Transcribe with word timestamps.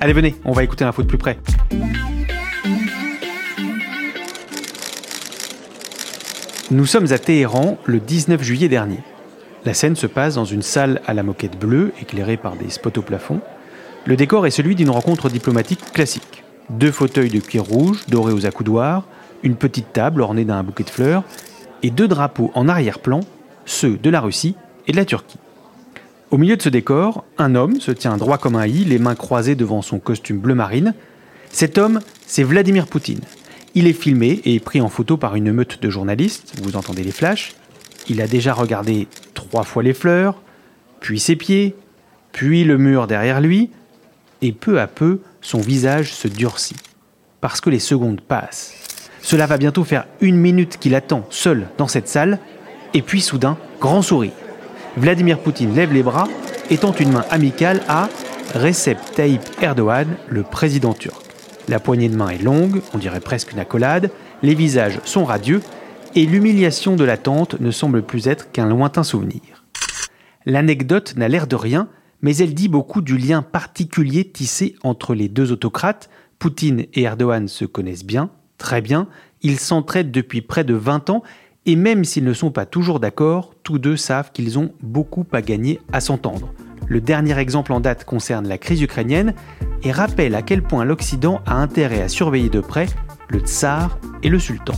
Allez, 0.00 0.12
venez, 0.12 0.34
on 0.44 0.52
va 0.52 0.62
écouter 0.62 0.84
l'info 0.84 1.02
de 1.02 1.08
plus 1.08 1.16
près. 1.16 1.38
Nous 6.70 6.84
sommes 6.84 7.12
à 7.12 7.18
Téhéran 7.18 7.78
le 7.86 7.98
19 8.00 8.42
juillet 8.42 8.68
dernier. 8.68 8.98
La 9.64 9.72
scène 9.72 9.96
se 9.96 10.06
passe 10.06 10.34
dans 10.34 10.44
une 10.44 10.62
salle 10.62 11.00
à 11.06 11.14
la 11.14 11.22
moquette 11.22 11.58
bleue, 11.58 11.92
éclairée 12.00 12.36
par 12.36 12.56
des 12.56 12.68
spots 12.68 12.98
au 12.98 13.02
plafond. 13.02 13.40
Le 14.04 14.16
décor 14.16 14.46
est 14.46 14.50
celui 14.50 14.74
d'une 14.74 14.90
rencontre 14.90 15.30
diplomatique 15.30 15.92
classique. 15.92 16.44
Deux 16.68 16.92
fauteuils 16.92 17.30
de 17.30 17.40
cuir 17.40 17.64
rouge, 17.64 18.04
dorés 18.08 18.32
aux 18.32 18.46
accoudoirs, 18.46 19.04
une 19.42 19.56
petite 19.56 19.92
table 19.92 20.20
ornée 20.20 20.44
d'un 20.44 20.62
bouquet 20.62 20.84
de 20.84 20.90
fleurs, 20.90 21.24
et 21.82 21.90
deux 21.90 22.08
drapeaux 22.08 22.50
en 22.54 22.68
arrière-plan, 22.68 23.20
ceux 23.64 23.96
de 23.96 24.10
la 24.10 24.20
Russie 24.20 24.56
et 24.86 24.92
de 24.92 24.96
la 24.96 25.04
Turquie. 25.04 25.38
Au 26.32 26.38
milieu 26.38 26.56
de 26.56 26.62
ce 26.62 26.68
décor, 26.68 27.24
un 27.38 27.54
homme 27.54 27.80
se 27.80 27.92
tient 27.92 28.16
droit 28.16 28.36
comme 28.36 28.56
un 28.56 28.66
i, 28.66 28.84
les 28.84 28.98
mains 28.98 29.14
croisées 29.14 29.54
devant 29.54 29.80
son 29.80 30.00
costume 30.00 30.38
bleu 30.38 30.56
marine. 30.56 30.92
Cet 31.50 31.78
homme, 31.78 32.00
c'est 32.26 32.42
Vladimir 32.42 32.88
Poutine. 32.88 33.20
Il 33.74 33.86
est 33.86 33.92
filmé 33.92 34.40
et 34.44 34.58
pris 34.58 34.80
en 34.80 34.88
photo 34.88 35.16
par 35.16 35.36
une 35.36 35.52
meute 35.52 35.80
de 35.80 35.88
journalistes, 35.88 36.54
vous 36.60 36.76
entendez 36.76 37.04
les 37.04 37.12
flashs. 37.12 37.54
Il 38.08 38.20
a 38.20 38.26
déjà 38.26 38.54
regardé 38.54 39.06
trois 39.34 39.62
fois 39.62 39.84
les 39.84 39.94
fleurs, 39.94 40.42
puis 40.98 41.20
ses 41.20 41.36
pieds, 41.36 41.76
puis 42.32 42.64
le 42.64 42.76
mur 42.76 43.06
derrière 43.06 43.40
lui, 43.40 43.70
et 44.42 44.50
peu 44.50 44.80
à 44.80 44.88
peu, 44.88 45.20
son 45.40 45.60
visage 45.60 46.12
se 46.12 46.26
durcit. 46.26 46.76
Parce 47.40 47.60
que 47.60 47.70
les 47.70 47.78
secondes 47.78 48.20
passent. 48.20 48.74
Cela 49.22 49.46
va 49.46 49.58
bientôt 49.58 49.84
faire 49.84 50.06
une 50.20 50.36
minute 50.36 50.78
qu'il 50.78 50.96
attend 50.96 51.24
seul 51.30 51.68
dans 51.78 51.88
cette 51.88 52.08
salle, 52.08 52.40
et 52.94 53.02
puis 53.02 53.20
soudain, 53.20 53.56
grand 53.80 54.02
sourire. 54.02 54.32
Vladimir 54.96 55.38
Poutine 55.38 55.74
lève 55.74 55.92
les 55.92 56.02
bras 56.02 56.26
et 56.70 56.78
tend 56.78 56.92
une 56.92 57.12
main 57.12 57.24
amicale 57.30 57.82
à 57.86 58.08
Recep 58.54 58.98
Tayyip 59.14 59.42
Erdogan, 59.60 60.16
le 60.28 60.42
président 60.42 60.94
turc. 60.94 61.20
La 61.68 61.80
poignée 61.80 62.08
de 62.08 62.16
main 62.16 62.30
est 62.30 62.42
longue, 62.42 62.80
on 62.94 62.98
dirait 62.98 63.20
presque 63.20 63.52
une 63.52 63.58
accolade, 63.58 64.10
les 64.42 64.54
visages 64.54 64.98
sont 65.04 65.24
radieux, 65.24 65.60
et 66.14 66.24
l'humiliation 66.24 66.96
de 66.96 67.04
l'attente 67.04 67.60
ne 67.60 67.70
semble 67.70 68.02
plus 68.02 68.26
être 68.26 68.50
qu'un 68.52 68.66
lointain 68.66 69.02
souvenir. 69.02 69.66
L'anecdote 70.46 71.14
n'a 71.16 71.28
l'air 71.28 71.46
de 71.46 71.56
rien, 71.56 71.88
mais 72.22 72.34
elle 72.38 72.54
dit 72.54 72.68
beaucoup 72.68 73.02
du 73.02 73.18
lien 73.18 73.42
particulier 73.42 74.24
tissé 74.24 74.76
entre 74.82 75.14
les 75.14 75.28
deux 75.28 75.52
autocrates. 75.52 76.08
Poutine 76.38 76.86
et 76.94 77.02
Erdogan 77.02 77.48
se 77.48 77.66
connaissent 77.66 78.04
bien, 78.04 78.30
Très 78.58 78.80
bien, 78.80 79.06
ils 79.42 79.58
s'entraident 79.58 80.10
depuis 80.10 80.40
près 80.40 80.64
de 80.64 80.74
20 80.74 81.10
ans 81.10 81.22
et 81.66 81.76
même 81.76 82.04
s'ils 82.04 82.24
ne 82.24 82.32
sont 82.32 82.52
pas 82.52 82.64
toujours 82.64 83.00
d'accord, 83.00 83.52
tous 83.64 83.78
deux 83.78 83.96
savent 83.96 84.30
qu'ils 84.32 84.58
ont 84.58 84.72
beaucoup 84.82 85.26
à 85.32 85.42
gagner 85.42 85.80
à 85.92 86.00
s'entendre. 86.00 86.52
Le 86.86 87.00
dernier 87.00 87.36
exemple 87.38 87.72
en 87.72 87.80
date 87.80 88.04
concerne 88.04 88.46
la 88.46 88.58
crise 88.58 88.80
ukrainienne 88.80 89.34
et 89.82 89.90
rappelle 89.90 90.36
à 90.36 90.42
quel 90.42 90.62
point 90.62 90.84
l'Occident 90.84 91.40
a 91.44 91.56
intérêt 91.56 92.00
à 92.00 92.08
surveiller 92.08 92.48
de 92.48 92.60
près 92.60 92.86
le 93.28 93.40
tsar 93.40 93.98
et 94.22 94.28
le 94.28 94.38
sultan. 94.38 94.74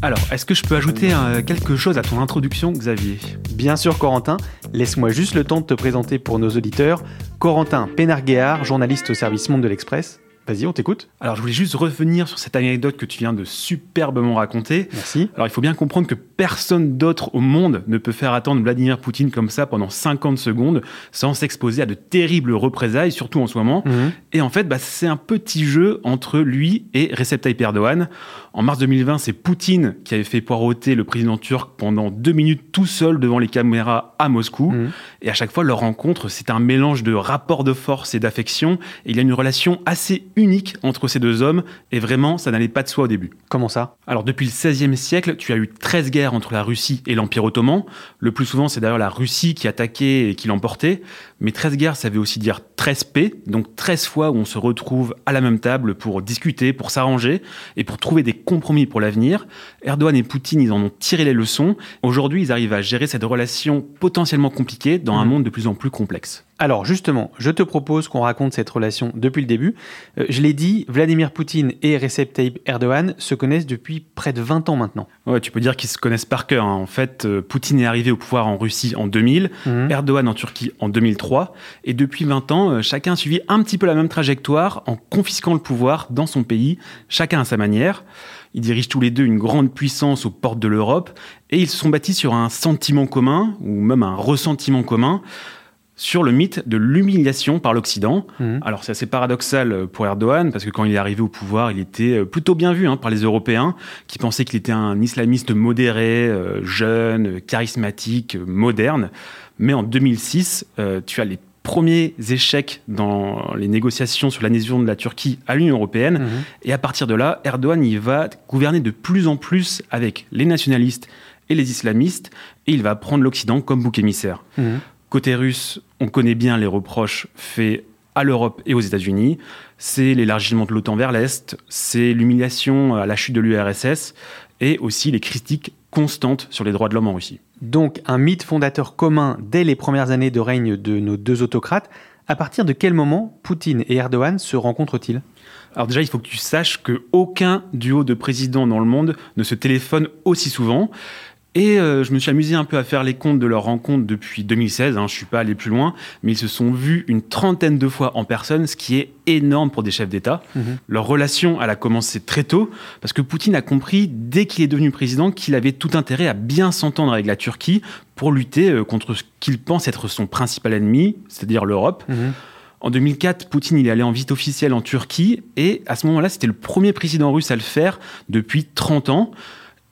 Alors, 0.00 0.20
est-ce 0.32 0.46
que 0.46 0.54
je 0.54 0.62
peux 0.62 0.76
ajouter 0.76 1.12
euh, 1.12 1.42
quelque 1.42 1.76
chose 1.76 1.98
à 1.98 2.02
ton 2.02 2.20
introduction, 2.20 2.72
Xavier? 2.72 3.18
Bien 3.52 3.76
sûr, 3.76 3.98
Corentin. 3.98 4.36
Laisse-moi 4.72 5.10
juste 5.10 5.34
le 5.34 5.44
temps 5.44 5.60
de 5.60 5.66
te 5.66 5.74
présenter 5.74 6.18
pour 6.18 6.38
nos 6.38 6.50
auditeurs. 6.50 7.02
Corentin 7.38 7.88
Pénarguéard, 7.94 8.64
journaliste 8.64 9.10
au 9.10 9.14
service 9.14 9.48
Monde 9.48 9.62
de 9.62 9.68
l'Express. 9.68 10.20
Vas-y, 10.46 10.66
on 10.66 10.72
t'écoute. 10.72 11.08
Alors, 11.20 11.34
je 11.34 11.40
voulais 11.40 11.52
juste 11.52 11.74
revenir 11.74 12.28
sur 12.28 12.38
cette 12.38 12.54
anecdote 12.54 12.96
que 12.96 13.06
tu 13.06 13.18
viens 13.18 13.32
de 13.32 13.44
superbement 13.44 14.34
raconter. 14.34 14.88
Merci. 14.92 15.28
Alors, 15.34 15.46
il 15.46 15.50
faut 15.50 15.60
bien 15.60 15.74
comprendre 15.74 16.06
que 16.06 16.14
personne 16.14 16.96
d'autre 16.96 17.34
au 17.34 17.40
monde 17.40 17.82
ne 17.88 17.98
peut 17.98 18.12
faire 18.12 18.32
attendre 18.32 18.62
Vladimir 18.62 18.98
Poutine 18.98 19.30
comme 19.30 19.50
ça 19.50 19.66
pendant 19.66 19.88
50 19.88 20.38
secondes 20.38 20.82
sans 21.10 21.34
s'exposer 21.34 21.82
à 21.82 21.86
de 21.86 21.94
terribles 21.94 22.52
représailles, 22.52 23.10
surtout 23.10 23.40
en 23.40 23.46
ce 23.46 23.58
moment. 23.58 23.82
Mhm. 23.86 24.12
Et 24.32 24.40
en 24.40 24.48
fait, 24.48 24.68
bah, 24.68 24.78
c'est 24.78 25.06
un 25.06 25.16
petit 25.16 25.64
jeu 25.64 26.00
entre 26.04 26.38
lui 26.38 26.86
et 26.94 27.12
Recep 27.12 27.40
Tayyip 27.40 27.60
Erdogan. 27.60 28.08
En 28.52 28.62
mars 28.62 28.78
2020, 28.78 29.18
c'est 29.18 29.32
Poutine 29.32 29.96
qui 30.04 30.14
avait 30.14 30.24
fait 30.24 30.40
poireauter 30.40 30.94
le 30.94 31.04
président 31.04 31.38
turc 31.38 31.70
pendant 31.76 32.10
deux 32.10 32.32
minutes 32.32 32.72
tout 32.72 32.86
seul 32.86 33.18
devant 33.18 33.38
les 33.38 33.48
caméras 33.48 34.14
à 34.18 34.28
Moscou. 34.28 34.70
Mhm. 34.70 34.90
Et 35.22 35.30
à 35.30 35.34
chaque 35.34 35.50
fois, 35.50 35.64
leur 35.64 35.80
rencontre, 35.80 36.28
c'est 36.28 36.50
un 36.50 36.60
mélange 36.60 37.02
de 37.02 37.12
rapport 37.12 37.64
de 37.64 37.72
force 37.72 38.14
et 38.14 38.20
d'affection. 38.20 38.78
Et 39.04 39.10
il 39.10 39.16
y 39.16 39.18
a 39.18 39.22
une 39.22 39.32
relation 39.32 39.80
assez 39.86 40.24
unique 40.36 40.76
entre 40.82 41.08
ces 41.08 41.18
deux 41.18 41.42
hommes. 41.42 41.64
Et 41.92 41.98
vraiment, 41.98 42.38
ça 42.38 42.50
n'allait 42.50 42.68
pas 42.68 42.82
de 42.82 42.88
soi 42.88 43.04
au 43.04 43.08
début. 43.08 43.30
Comment 43.48 43.68
ça? 43.68 43.96
Alors, 44.06 44.22
depuis 44.22 44.46
le 44.46 44.52
XVIe 44.52 44.96
siècle, 44.96 45.36
tu 45.36 45.52
as 45.52 45.56
eu 45.56 45.68
13 45.68 46.10
guerres 46.10 46.34
entre 46.34 46.52
la 46.52 46.62
Russie 46.62 47.02
et 47.06 47.14
l'Empire 47.14 47.44
ottoman. 47.44 47.84
Le 48.18 48.32
plus 48.32 48.46
souvent, 48.46 48.68
c'est 48.68 48.80
d'ailleurs 48.80 48.98
la 48.98 49.08
Russie 49.08 49.54
qui 49.54 49.66
attaquait 49.66 50.30
et 50.30 50.34
qui 50.34 50.48
l'emportait. 50.48 51.02
Mais 51.40 51.52
13 51.52 51.76
guerres, 51.76 51.96
ça 51.96 52.10
veut 52.10 52.20
aussi 52.20 52.38
dire 52.38 52.60
13 52.86 53.02
paix. 53.02 53.34
Donc 53.48 53.74
13 53.74 54.06
fois 54.06 54.30
où 54.30 54.36
on 54.36 54.44
se 54.44 54.58
retrouve 54.58 55.16
à 55.26 55.32
la 55.32 55.40
même 55.40 55.58
table 55.58 55.96
pour 55.96 56.22
discuter, 56.22 56.72
pour 56.72 56.92
s'arranger 56.92 57.42
et 57.76 57.82
pour 57.82 57.96
trouver 57.98 58.22
des 58.22 58.32
compromis 58.32 58.86
pour 58.86 59.00
l'avenir. 59.00 59.48
Erdogan 59.82 60.14
et 60.14 60.22
Poutine, 60.22 60.60
ils 60.60 60.70
en 60.72 60.80
ont 60.80 60.92
tiré 61.00 61.24
les 61.24 61.32
leçons. 61.32 61.74
Aujourd'hui, 62.04 62.42
ils 62.42 62.52
arrivent 62.52 62.72
à 62.72 62.82
gérer 62.82 63.08
cette 63.08 63.24
relation 63.24 63.84
potentiellement 63.98 64.50
compliquée 64.50 65.00
dans 65.00 65.16
un 65.16 65.24
Mhm. 65.24 65.30
monde 65.32 65.42
de 65.42 65.50
plus 65.50 65.66
en 65.66 65.74
plus 65.74 65.90
complexe. 65.90 66.44
Alors 66.58 66.86
justement, 66.86 67.32
je 67.38 67.50
te 67.50 67.62
propose 67.62 68.08
qu'on 68.08 68.20
raconte 68.22 68.54
cette 68.54 68.70
relation 68.70 69.12
depuis 69.14 69.42
le 69.42 69.46
début. 69.46 69.74
Euh, 70.18 70.24
je 70.30 70.40
l'ai 70.40 70.54
dit, 70.54 70.86
Vladimir 70.88 71.30
Poutine 71.32 71.72
et 71.82 71.98
Recep 71.98 72.32
Tayyip 72.32 72.60
Erdogan 72.64 73.14
se 73.18 73.34
connaissent 73.34 73.66
depuis 73.66 74.00
près 74.14 74.32
de 74.32 74.40
20 74.40 74.70
ans 74.70 74.76
maintenant. 74.76 75.06
Ouais, 75.26 75.38
tu 75.40 75.50
peux 75.50 75.60
dire 75.60 75.76
qu'ils 75.76 75.90
se 75.90 75.98
connaissent 75.98 76.24
par 76.24 76.46
cœur. 76.46 76.64
hein. 76.64 76.72
En 76.76 76.86
fait, 76.86 77.26
euh, 77.26 77.42
Poutine 77.42 77.78
est 77.80 77.84
arrivé 77.84 78.10
au 78.10 78.16
pouvoir 78.16 78.46
en 78.46 78.56
Russie 78.56 78.94
en 78.96 79.06
2000, 79.06 79.50
Mhm. 79.66 79.90
Erdogan 79.90 80.26
en 80.28 80.32
Turquie 80.32 80.70
en 80.78 80.88
2003. 80.88 81.52
Et 81.84 81.92
depuis 81.92 82.24
20 82.24 82.50
ans, 82.52 82.70
euh, 82.76 82.82
chacun 82.82 83.12
a 83.12 83.16
suivi 83.16 83.40
un 83.48 83.62
petit 83.62 83.78
peu 83.78 83.86
la 83.86 83.94
même 83.94 84.08
trajectoire 84.08 84.82
en 84.86 84.96
confisquant 84.96 85.54
le 85.54 85.60
pouvoir 85.60 86.08
dans 86.10 86.26
son 86.26 86.44
pays, 86.44 86.78
chacun 87.08 87.40
à 87.40 87.44
sa 87.44 87.56
manière. 87.56 88.04
Ils 88.54 88.60
dirigent 88.60 88.88
tous 88.88 89.00
les 89.00 89.10
deux 89.10 89.24
une 89.24 89.38
grande 89.38 89.72
puissance 89.72 90.26
aux 90.26 90.30
portes 90.30 90.58
de 90.58 90.68
l'Europe 90.68 91.18
et 91.50 91.58
ils 91.60 91.68
se 91.68 91.76
sont 91.76 91.88
bâtis 91.88 92.14
sur 92.14 92.34
un 92.34 92.48
sentiment 92.48 93.06
commun, 93.06 93.56
ou 93.60 93.80
même 93.80 94.02
un 94.02 94.14
ressentiment 94.14 94.82
commun, 94.82 95.22
sur 95.96 96.22
le 96.22 96.30
mythe 96.30 96.68
de 96.68 96.76
l'humiliation 96.76 97.58
par 97.58 97.72
l'Occident. 97.72 98.26
Mhm. 98.38 98.60
Alors 98.62 98.84
c'est 98.84 98.92
assez 98.92 99.06
paradoxal 99.06 99.86
pour 99.88 100.06
Erdogan, 100.06 100.52
parce 100.52 100.64
que 100.64 100.70
quand 100.70 100.84
il 100.84 100.92
est 100.92 100.98
arrivé 100.98 101.22
au 101.22 101.28
pouvoir, 101.28 101.72
il 101.72 101.78
était 101.78 102.18
euh, 102.18 102.24
plutôt 102.24 102.54
bien 102.54 102.72
vu 102.72 102.86
hein, 102.86 102.96
par 102.96 103.10
les 103.10 103.22
Européens, 103.22 103.74
qui 104.06 104.18
pensaient 104.18 104.44
qu'il 104.44 104.58
était 104.58 104.72
un 104.72 105.00
islamiste 105.00 105.50
modéré, 105.52 106.28
euh, 106.28 106.62
jeune, 106.64 107.40
charismatique, 107.40 108.36
euh, 108.36 108.44
moderne. 108.46 109.10
Mais 109.58 109.72
en 109.72 109.82
2006, 109.82 110.66
euh, 110.78 111.00
tu 111.04 111.20
as 111.20 111.24
les 111.24 111.38
premiers 111.66 112.14
échecs 112.30 112.80
dans 112.86 113.52
les 113.56 113.66
négociations 113.66 114.30
sur 114.30 114.44
l'adhésion 114.44 114.78
de 114.78 114.86
la 114.86 114.94
Turquie 114.94 115.40
à 115.48 115.56
l'Union 115.56 115.74
européenne. 115.74 116.18
Mhm. 116.18 116.28
Et 116.62 116.72
à 116.72 116.78
partir 116.78 117.08
de 117.08 117.14
là, 117.14 117.40
Erdogan 117.42 117.84
il 117.84 117.98
va 117.98 118.30
gouverner 118.48 118.78
de 118.78 118.92
plus 118.92 119.26
en 119.26 119.36
plus 119.36 119.82
avec 119.90 120.26
les 120.30 120.44
nationalistes 120.44 121.08
et 121.48 121.56
les 121.56 121.68
islamistes, 121.68 122.30
et 122.68 122.72
il 122.72 122.82
va 122.84 122.94
prendre 122.94 123.24
l'Occident 123.24 123.60
comme 123.60 123.82
bouc 123.82 123.98
émissaire. 123.98 124.44
Mhm. 124.58 124.78
Côté 125.10 125.34
russe, 125.34 125.80
on 125.98 126.06
connaît 126.06 126.36
bien 126.36 126.56
les 126.56 126.66
reproches 126.66 127.26
faits 127.34 127.84
à 128.14 128.22
l'Europe 128.22 128.62
et 128.64 128.72
aux 128.72 128.80
États-Unis. 128.80 129.38
C'est 129.76 130.14
l'élargissement 130.14 130.66
de 130.66 130.72
l'OTAN 130.72 130.94
vers 130.94 131.10
l'Est, 131.10 131.56
c'est 131.68 132.12
l'humiliation 132.12 132.94
à 132.94 133.06
la 133.06 133.16
chute 133.16 133.34
de 133.34 133.40
l'URSS, 133.40 134.14
et 134.60 134.78
aussi 134.78 135.10
les 135.10 135.20
critiques 135.20 135.72
constantes 135.96 136.46
sur 136.50 136.62
les 136.62 136.72
droits 136.72 136.90
de 136.90 136.94
l'homme 136.94 137.08
en 137.08 137.14
Russie. 137.14 137.40
Donc 137.62 138.02
un 138.04 138.18
mythe 138.18 138.42
fondateur 138.42 138.96
commun 138.96 139.38
dès 139.40 139.64
les 139.64 139.76
premières 139.76 140.10
années 140.10 140.30
de 140.30 140.40
règne 140.40 140.76
de 140.76 141.00
nos 141.00 141.16
deux 141.16 141.42
autocrates. 141.42 141.88
À 142.28 142.36
partir 142.36 142.66
de 142.66 142.74
quel 142.74 142.92
moment 142.92 143.40
Poutine 143.42 143.82
et 143.88 143.94
Erdogan 143.96 144.38
se 144.38 144.58
rencontrent-ils? 144.58 145.22
Alors 145.74 145.86
déjà, 145.86 146.02
il 146.02 146.06
faut 146.06 146.18
que 146.18 146.28
tu 146.28 146.36
saches 146.36 146.82
que 146.82 147.06
aucun 147.12 147.64
duo 147.72 148.04
de 148.04 148.12
présidents 148.12 148.66
dans 148.66 148.78
le 148.78 148.84
monde 148.84 149.16
ne 149.38 149.42
se 149.42 149.54
téléphone 149.54 150.08
aussi 150.26 150.50
souvent. 150.50 150.90
Et 151.56 151.78
euh, 151.80 152.04
je 152.04 152.12
me 152.12 152.18
suis 152.18 152.30
amusé 152.30 152.54
un 152.54 152.66
peu 152.66 152.76
à 152.76 152.84
faire 152.84 153.02
les 153.02 153.14
comptes 153.14 153.38
de 153.38 153.46
leur 153.46 153.62
rencontre 153.62 154.06
depuis 154.06 154.44
2016. 154.44 154.98
Hein, 154.98 155.06
je 155.08 155.14
suis 155.14 155.24
pas 155.24 155.40
allé 155.40 155.54
plus 155.54 155.70
loin, 155.70 155.94
mais 156.22 156.32
ils 156.32 156.38
se 156.38 156.48
sont 156.48 156.70
vus 156.70 157.06
une 157.08 157.22
trentaine 157.22 157.78
de 157.78 157.88
fois 157.88 158.14
en 158.14 158.24
personne, 158.24 158.66
ce 158.66 158.76
qui 158.76 158.98
est 158.98 159.14
énorme 159.26 159.70
pour 159.70 159.82
des 159.82 159.90
chefs 159.90 160.10
d'État. 160.10 160.42
Mhm. 160.54 160.76
Leur 160.86 161.06
relation, 161.06 161.62
elle 161.62 161.70
a 161.70 161.74
commencé 161.74 162.20
très 162.20 162.44
tôt, 162.44 162.70
parce 163.00 163.14
que 163.14 163.22
Poutine 163.22 163.54
a 163.54 163.62
compris 163.62 164.06
dès 164.06 164.44
qu'il 164.44 164.64
est 164.64 164.68
devenu 164.68 164.90
président 164.90 165.30
qu'il 165.30 165.54
avait 165.54 165.72
tout 165.72 165.88
intérêt 165.94 166.28
à 166.28 166.34
bien 166.34 166.72
s'entendre 166.72 167.14
avec 167.14 167.24
la 167.24 167.36
Turquie 167.36 167.80
pour 168.16 168.32
lutter 168.32 168.68
euh, 168.70 168.84
contre 168.84 169.14
ce 169.14 169.22
qu'il 169.40 169.58
pense 169.58 169.88
être 169.88 170.08
son 170.08 170.26
principal 170.26 170.74
ennemi, 170.74 171.16
c'est-à-dire 171.26 171.64
l'Europe. 171.64 172.04
Mhm. 172.06 172.34
En 172.80 172.90
2004, 172.90 173.48
Poutine 173.48 173.78
il 173.78 173.86
est 173.86 173.90
allé 173.90 174.02
en 174.02 174.12
visite 174.12 174.30
officielle 174.30 174.74
en 174.74 174.82
Turquie 174.82 175.42
et 175.56 175.80
à 175.86 175.96
ce 175.96 176.06
moment-là, 176.08 176.28
c'était 176.28 176.46
le 176.46 176.52
premier 176.52 176.92
président 176.92 177.32
russe 177.32 177.50
à 177.50 177.56
le 177.56 177.62
faire 177.62 177.98
depuis 178.28 178.64
30 178.66 179.08
ans. 179.08 179.30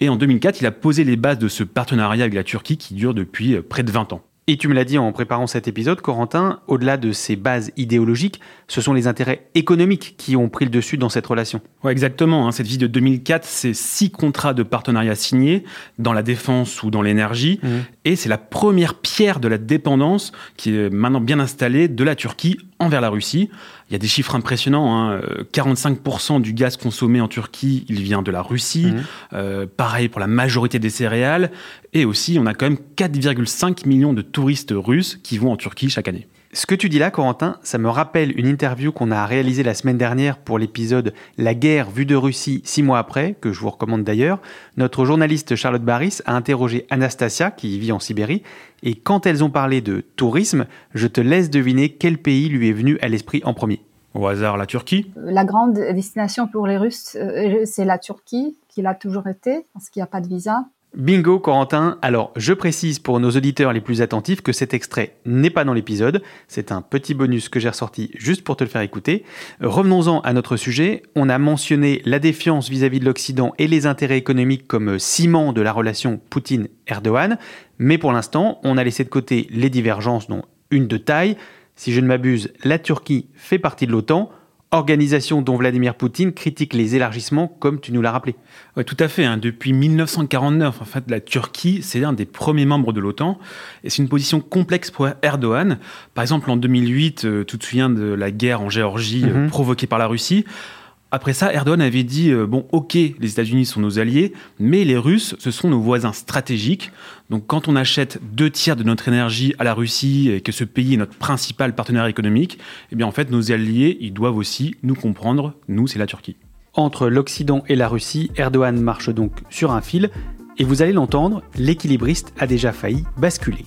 Et 0.00 0.08
en 0.08 0.16
2004, 0.16 0.60
il 0.60 0.66
a 0.66 0.72
posé 0.72 1.04
les 1.04 1.16
bases 1.16 1.38
de 1.38 1.48
ce 1.48 1.62
partenariat 1.64 2.24
avec 2.24 2.34
la 2.34 2.44
Turquie 2.44 2.76
qui 2.76 2.94
dure 2.94 3.14
depuis 3.14 3.54
euh, 3.54 3.62
près 3.62 3.82
de 3.82 3.90
20 3.90 4.12
ans. 4.12 4.22
Et 4.46 4.58
tu 4.58 4.68
me 4.68 4.74
l'as 4.74 4.84
dit 4.84 4.98
en 4.98 5.10
préparant 5.10 5.46
cet 5.46 5.68
épisode, 5.68 6.02
Corentin, 6.02 6.60
au-delà 6.66 6.98
de 6.98 7.12
ces 7.12 7.34
bases 7.34 7.72
idéologiques, 7.78 8.40
ce 8.68 8.82
sont 8.82 8.92
les 8.92 9.06
intérêts 9.06 9.46
économiques 9.54 10.16
qui 10.18 10.36
ont 10.36 10.50
pris 10.50 10.66
le 10.66 10.70
dessus 10.70 10.98
dans 10.98 11.08
cette 11.08 11.26
relation. 11.26 11.62
Ouais, 11.82 11.92
exactement. 11.92 12.46
hein. 12.46 12.52
Cette 12.52 12.66
visite 12.66 12.82
de 12.82 12.86
2004, 12.86 13.46
c'est 13.46 13.72
six 13.72 14.10
contrats 14.10 14.52
de 14.52 14.62
partenariat 14.62 15.14
signés 15.14 15.64
dans 15.98 16.12
la 16.12 16.22
défense 16.22 16.82
ou 16.82 16.90
dans 16.90 17.00
l'énergie. 17.00 17.58
Mhm. 17.62 17.84
Et 18.04 18.16
c'est 18.16 18.28
la 18.28 18.36
première 18.36 18.96
pierre 18.96 19.40
de 19.40 19.48
la 19.48 19.56
dépendance 19.56 20.32
qui 20.58 20.76
est 20.76 20.90
maintenant 20.90 21.22
bien 21.22 21.40
installée 21.40 21.88
de 21.88 22.04
la 22.04 22.14
Turquie 22.14 22.58
envers 22.84 23.00
la 23.00 23.08
Russie. 23.08 23.50
Il 23.88 23.92
y 23.92 23.96
a 23.96 23.98
des 23.98 24.06
chiffres 24.08 24.34
impressionnants. 24.34 24.94
hein. 24.96 25.20
Euh, 25.22 25.44
45% 25.52 26.40
du 26.40 26.52
gaz 26.52 26.76
consommé 26.76 27.20
en 27.20 27.28
Turquie, 27.28 27.84
il 27.88 28.02
vient 28.02 28.22
de 28.22 28.30
la 28.30 28.42
Russie. 28.42 28.86
Mhm. 28.86 29.02
Euh, 29.32 29.66
pareil 29.76 30.08
pour 30.08 30.20
la 30.20 30.26
majorité 30.26 30.78
des 30.78 30.90
céréales. 30.90 31.50
Et 31.92 32.04
aussi, 32.04 32.38
on 32.40 32.46
a 32.46 32.54
quand 32.54 32.66
même 32.66 32.78
4,5 32.96 33.86
millions 33.86 34.12
de 34.12 34.22
touristes 34.22 34.72
russes 34.74 35.18
qui 35.22 35.38
vont 35.38 35.52
en 35.52 35.56
Turquie 35.56 35.90
chaque 35.90 36.08
année. 36.08 36.26
Ce 36.56 36.66
que 36.66 36.76
tu 36.76 36.88
dis 36.88 37.00
là, 37.00 37.10
Corentin, 37.10 37.58
ça 37.64 37.78
me 37.78 37.88
rappelle 37.88 38.38
une 38.38 38.46
interview 38.46 38.92
qu'on 38.92 39.10
a 39.10 39.26
réalisée 39.26 39.64
la 39.64 39.74
semaine 39.74 39.98
dernière 39.98 40.38
pour 40.38 40.56
l'épisode 40.56 41.12
La 41.36 41.52
guerre 41.52 41.90
vue 41.90 42.06
de 42.06 42.14
Russie 42.14 42.62
six 42.64 42.84
mois 42.84 43.00
après, 43.00 43.34
que 43.40 43.52
je 43.52 43.58
vous 43.58 43.70
recommande 43.70 44.04
d'ailleurs. 44.04 44.40
Notre 44.76 45.04
journaliste 45.04 45.56
Charlotte 45.56 45.82
Barris 45.82 46.20
a 46.26 46.36
interrogé 46.36 46.86
Anastasia, 46.90 47.50
qui 47.50 47.76
vit 47.80 47.90
en 47.90 47.98
Sibérie, 47.98 48.44
et 48.84 48.94
quand 48.94 49.26
elles 49.26 49.42
ont 49.42 49.50
parlé 49.50 49.80
de 49.80 50.04
tourisme, 50.14 50.66
je 50.94 51.08
te 51.08 51.20
laisse 51.20 51.50
deviner 51.50 51.88
quel 51.88 52.18
pays 52.18 52.48
lui 52.48 52.68
est 52.68 52.72
venu 52.72 53.00
à 53.02 53.08
l'esprit 53.08 53.42
en 53.44 53.52
premier. 53.52 53.80
Au 54.14 54.24
hasard, 54.28 54.56
la 54.56 54.66
Turquie? 54.66 55.10
La 55.16 55.44
grande 55.44 55.74
destination 55.74 56.46
pour 56.46 56.68
les 56.68 56.76
Russes, 56.76 57.16
euh, 57.16 57.64
c'est 57.64 57.84
la 57.84 57.98
Turquie, 57.98 58.56
qui 58.68 58.80
l'a 58.80 58.94
toujours 58.94 59.26
été, 59.26 59.66
parce 59.72 59.90
qu'il 59.90 59.98
n'y 59.98 60.04
a 60.04 60.06
pas 60.06 60.20
de 60.20 60.28
visa. 60.28 60.66
Bingo, 60.96 61.40
Corentin. 61.40 61.98
Alors, 62.02 62.32
je 62.36 62.52
précise 62.52 63.00
pour 63.00 63.18
nos 63.18 63.30
auditeurs 63.30 63.72
les 63.72 63.80
plus 63.80 64.00
attentifs 64.00 64.42
que 64.42 64.52
cet 64.52 64.74
extrait 64.74 65.16
n'est 65.26 65.50
pas 65.50 65.64
dans 65.64 65.74
l'épisode. 65.74 66.22
C'est 66.46 66.70
un 66.70 66.82
petit 66.82 67.14
bonus 67.14 67.48
que 67.48 67.58
j'ai 67.58 67.68
ressorti 67.68 68.10
juste 68.14 68.44
pour 68.44 68.56
te 68.56 68.62
le 68.62 68.70
faire 68.70 68.80
écouter. 68.80 69.24
Revenons-en 69.60 70.20
à 70.20 70.32
notre 70.32 70.56
sujet. 70.56 71.02
On 71.16 71.28
a 71.28 71.38
mentionné 71.38 72.00
la 72.04 72.20
défiance 72.20 72.68
vis-à-vis 72.68 73.00
de 73.00 73.04
l'Occident 73.04 73.52
et 73.58 73.66
les 73.66 73.86
intérêts 73.86 74.18
économiques 74.18 74.68
comme 74.68 75.00
ciment 75.00 75.52
de 75.52 75.60
la 75.60 75.72
relation 75.72 76.20
Poutine-Erdogan. 76.30 77.38
Mais 77.78 77.98
pour 77.98 78.12
l'instant, 78.12 78.60
on 78.62 78.78
a 78.78 78.84
laissé 78.84 79.02
de 79.02 79.08
côté 79.08 79.48
les 79.50 79.70
divergences, 79.70 80.28
dont 80.28 80.42
une 80.70 80.86
de 80.86 80.96
taille. 80.96 81.36
Si 81.74 81.92
je 81.92 82.00
ne 82.00 82.06
m'abuse, 82.06 82.52
la 82.62 82.78
Turquie 82.78 83.26
fait 83.34 83.58
partie 83.58 83.86
de 83.86 83.92
l'OTAN. 83.92 84.30
Organisation 84.74 85.40
dont 85.40 85.56
Vladimir 85.56 85.94
Poutine 85.94 86.32
critique 86.32 86.74
les 86.74 86.96
élargissements, 86.96 87.46
comme 87.46 87.80
tu 87.80 87.92
nous 87.92 88.02
l'as 88.02 88.10
rappelé. 88.10 88.34
Oui, 88.76 88.84
tout 88.84 88.96
à 88.98 89.06
fait. 89.06 89.24
hein. 89.24 89.36
Depuis 89.36 89.72
1949, 89.72 90.82
en 90.82 90.84
fait, 90.84 91.04
la 91.08 91.20
Turquie, 91.20 91.80
c'est 91.82 92.00
l'un 92.00 92.12
des 92.12 92.24
premiers 92.24 92.66
membres 92.66 92.92
de 92.92 93.00
l'OTAN. 93.00 93.38
Et 93.84 93.90
c'est 93.90 94.02
une 94.02 94.08
position 94.08 94.40
complexe 94.40 94.90
pour 94.90 95.08
Erdogan. 95.22 95.78
Par 96.14 96.22
exemple, 96.22 96.50
en 96.50 96.56
2008, 96.56 97.24
euh, 97.24 97.44
tu 97.44 97.56
te 97.56 97.64
souviens 97.64 97.88
de 97.88 98.02
la 98.14 98.30
guerre 98.32 98.60
en 98.62 98.68
Géorgie 98.68 99.24
euh, 99.24 99.44
Mhm. 99.44 99.48
provoquée 99.50 99.86
par 99.86 99.98
la 100.00 100.06
Russie. 100.08 100.44
Après 101.14 101.32
ça, 101.32 101.52
Erdogan 101.52 101.80
avait 101.80 102.02
dit 102.02 102.32
euh, 102.32 102.44
bon, 102.44 102.66
ok, 102.72 102.94
les 102.94 103.30
États-Unis 103.30 103.66
sont 103.66 103.78
nos 103.78 104.00
alliés, 104.00 104.32
mais 104.58 104.82
les 104.82 104.96
Russes, 104.96 105.36
ce 105.38 105.52
sont 105.52 105.68
nos 105.68 105.78
voisins 105.78 106.12
stratégiques. 106.12 106.90
Donc, 107.30 107.46
quand 107.46 107.68
on 107.68 107.76
achète 107.76 108.18
deux 108.32 108.50
tiers 108.50 108.74
de 108.74 108.82
notre 108.82 109.06
énergie 109.06 109.54
à 109.60 109.62
la 109.62 109.74
Russie 109.74 110.32
et 110.32 110.40
que 110.40 110.50
ce 110.50 110.64
pays 110.64 110.94
est 110.94 110.96
notre 110.96 111.16
principal 111.16 111.72
partenaire 111.76 112.06
économique, 112.06 112.58
eh 112.90 112.96
bien, 112.96 113.06
en 113.06 113.12
fait, 113.12 113.30
nos 113.30 113.52
alliés, 113.52 113.96
ils 114.00 114.12
doivent 114.12 114.36
aussi 114.36 114.74
nous 114.82 114.96
comprendre. 114.96 115.54
Nous, 115.68 115.86
c'est 115.86 116.00
la 116.00 116.06
Turquie. 116.06 116.34
Entre 116.72 117.06
l'Occident 117.06 117.62
et 117.68 117.76
la 117.76 117.86
Russie, 117.86 118.32
Erdogan 118.34 118.80
marche 118.80 119.10
donc 119.10 119.34
sur 119.50 119.70
un 119.70 119.82
fil, 119.82 120.10
et 120.58 120.64
vous 120.64 120.82
allez 120.82 120.92
l'entendre, 120.92 121.44
l'équilibriste 121.54 122.34
a 122.40 122.48
déjà 122.48 122.72
failli 122.72 123.04
basculer. 123.18 123.66